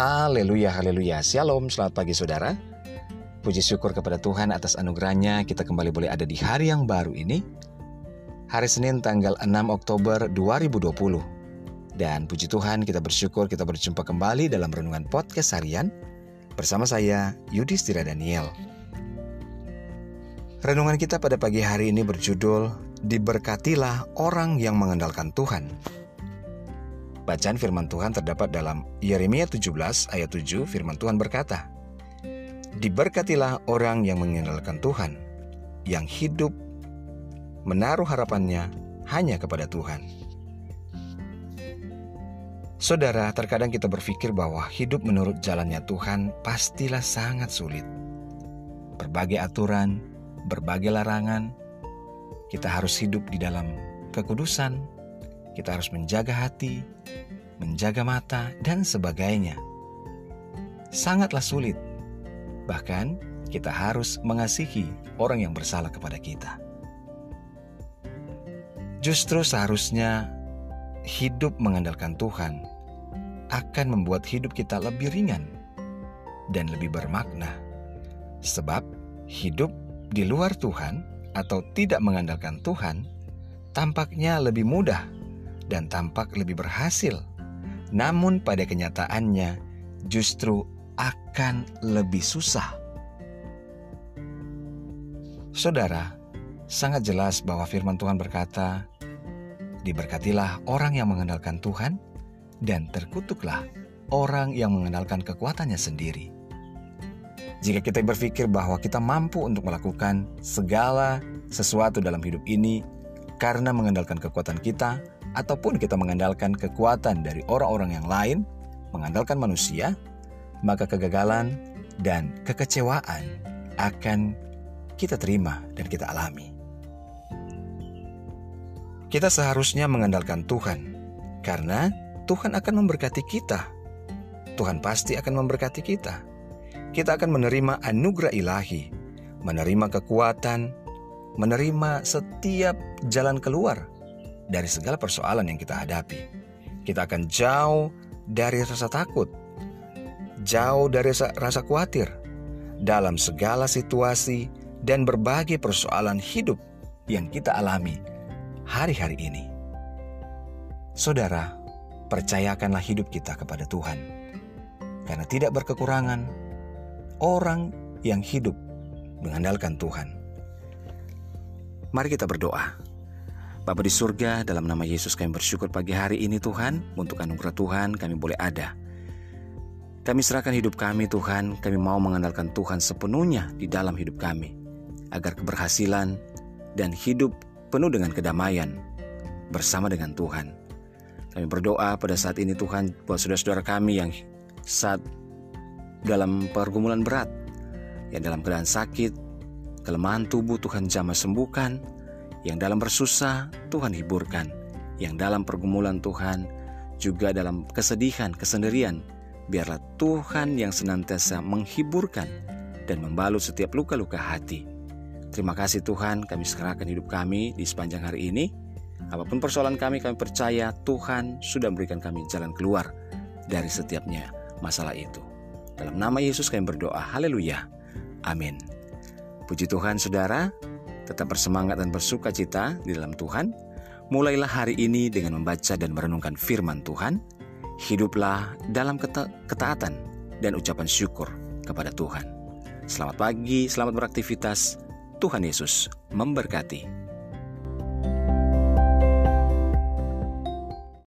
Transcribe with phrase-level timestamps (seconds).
[0.00, 1.20] Haleluya, haleluya.
[1.20, 2.56] Shalom, selamat pagi saudara.
[3.44, 7.44] Puji syukur kepada Tuhan atas anugerahnya kita kembali boleh ada di hari yang baru ini.
[8.48, 12.00] Hari Senin tanggal 6 Oktober 2020.
[12.00, 15.92] Dan puji Tuhan kita bersyukur kita berjumpa kembali dalam renungan podcast harian
[16.56, 18.48] bersama saya Yudhistira Daniel.
[20.64, 22.72] Renungan kita pada pagi hari ini berjudul
[23.04, 25.99] Diberkatilah orang yang mengandalkan Tuhan.
[27.30, 29.70] Bacaan firman Tuhan terdapat dalam Yeremia 17
[30.10, 31.70] ayat 7 firman Tuhan berkata,
[32.82, 35.14] Diberkatilah orang yang mengandalkan Tuhan,
[35.86, 36.50] yang hidup
[37.62, 38.74] menaruh harapannya
[39.06, 40.10] hanya kepada Tuhan.
[42.82, 47.86] Saudara, terkadang kita berpikir bahwa hidup menurut jalannya Tuhan pastilah sangat sulit.
[48.98, 50.02] Berbagai aturan,
[50.50, 51.54] berbagai larangan,
[52.50, 53.70] kita harus hidup di dalam
[54.10, 54.82] kekudusan,
[55.54, 56.82] kita harus menjaga hati,
[57.58, 59.58] menjaga mata, dan sebagainya.
[60.90, 61.76] Sangatlah sulit.
[62.66, 63.18] Bahkan,
[63.50, 64.86] kita harus mengasihi
[65.18, 66.56] orang yang bersalah kepada kita.
[69.02, 70.30] Justru seharusnya
[71.02, 72.62] hidup mengandalkan Tuhan
[73.50, 75.48] akan membuat hidup kita lebih ringan
[76.54, 77.50] dan lebih bermakna.
[78.40, 78.86] Sebab
[79.26, 79.72] hidup
[80.14, 81.02] di luar Tuhan
[81.34, 83.06] atau tidak mengandalkan Tuhan
[83.74, 85.06] tampaknya lebih mudah
[85.70, 87.22] dan tampak lebih berhasil.
[87.94, 89.62] Namun pada kenyataannya
[90.10, 90.66] justru
[90.98, 92.76] akan lebih susah.
[95.54, 96.14] Saudara,
[96.66, 98.86] sangat jelas bahwa firman Tuhan berkata,
[99.80, 101.96] Diberkatilah orang yang mengandalkan Tuhan,
[102.60, 103.64] dan terkutuklah
[104.12, 106.28] orang yang mengandalkan kekuatannya sendiri.
[107.60, 111.20] Jika kita berpikir bahwa kita mampu untuk melakukan segala
[111.52, 112.84] sesuatu dalam hidup ini
[113.36, 115.00] karena mengandalkan kekuatan kita,
[115.34, 118.38] ataupun kita mengandalkan kekuatan dari orang-orang yang lain,
[118.90, 119.94] mengandalkan manusia,
[120.66, 121.54] maka kegagalan
[122.02, 123.22] dan kekecewaan
[123.78, 124.34] akan
[124.98, 126.52] kita terima dan kita alami.
[129.10, 130.94] Kita seharusnya mengandalkan Tuhan,
[131.42, 131.90] karena
[132.30, 133.66] Tuhan akan memberkati kita.
[134.54, 136.22] Tuhan pasti akan memberkati kita.
[136.94, 138.92] Kita akan menerima anugerah ilahi,
[139.42, 140.70] menerima kekuatan,
[141.38, 142.78] menerima setiap
[143.10, 143.90] jalan keluar
[144.50, 146.26] dari segala persoalan yang kita hadapi.
[146.82, 147.94] Kita akan jauh
[148.26, 149.30] dari rasa takut,
[150.42, 152.10] jauh dari rasa, khawatir
[152.82, 154.50] dalam segala situasi
[154.82, 156.58] dan berbagai persoalan hidup
[157.06, 157.94] yang kita alami
[158.66, 159.44] hari-hari ini.
[160.98, 161.54] Saudara,
[162.10, 163.98] percayakanlah hidup kita kepada Tuhan,
[165.06, 166.26] karena tidak berkekurangan
[167.22, 167.70] orang
[168.02, 168.56] yang hidup
[169.20, 170.16] mengandalkan Tuhan.
[171.92, 172.89] Mari kita berdoa.
[173.70, 177.94] Bapa di surga, dalam nama Yesus kami bersyukur pagi hari ini Tuhan, untuk anugerah Tuhan
[177.94, 178.74] kami boleh ada.
[180.02, 184.58] Kami serahkan hidup kami Tuhan, kami mau mengandalkan Tuhan sepenuhnya di dalam hidup kami,
[185.14, 186.18] agar keberhasilan
[186.74, 187.30] dan hidup
[187.70, 188.74] penuh dengan kedamaian
[189.54, 190.50] bersama dengan Tuhan.
[191.30, 194.10] Kami berdoa pada saat ini Tuhan buat saudara-saudara kami yang
[194.66, 194.98] saat
[196.02, 197.30] dalam pergumulan berat,
[198.10, 199.14] yang dalam keadaan sakit,
[199.86, 201.99] kelemahan tubuh Tuhan jamah sembuhkan,
[202.46, 204.48] yang dalam bersusah, Tuhan hiburkan.
[205.00, 206.44] Yang dalam pergumulan Tuhan,
[207.00, 209.00] juga dalam kesedihan, kesendirian,
[209.48, 212.28] biarlah Tuhan yang senantiasa menghiburkan
[212.84, 214.68] dan membalut setiap luka-luka hati.
[215.32, 218.52] Terima kasih Tuhan, kami serahkan hidup kami di sepanjang hari ini.
[219.08, 222.92] Apa pun persoalan kami, kami percaya Tuhan sudah memberikan kami jalan keluar
[223.48, 224.28] dari setiapnya
[224.60, 225.24] masalah itu.
[225.80, 227.64] Dalam nama Yesus kami berdoa, haleluya,
[228.28, 228.60] amin.
[229.48, 230.52] Puji Tuhan saudara,
[231.10, 233.50] tetap bersemangat dan bersuka cita di dalam Tuhan.
[234.14, 237.18] Mulailah hari ini dengan membaca dan merenungkan firman Tuhan.
[237.82, 239.94] Hiduplah dalam keta ketaatan
[240.38, 241.26] dan ucapan syukur
[241.66, 242.22] kepada Tuhan.
[242.86, 244.78] Selamat pagi, selamat beraktivitas.
[245.20, 246.99] Tuhan Yesus memberkati.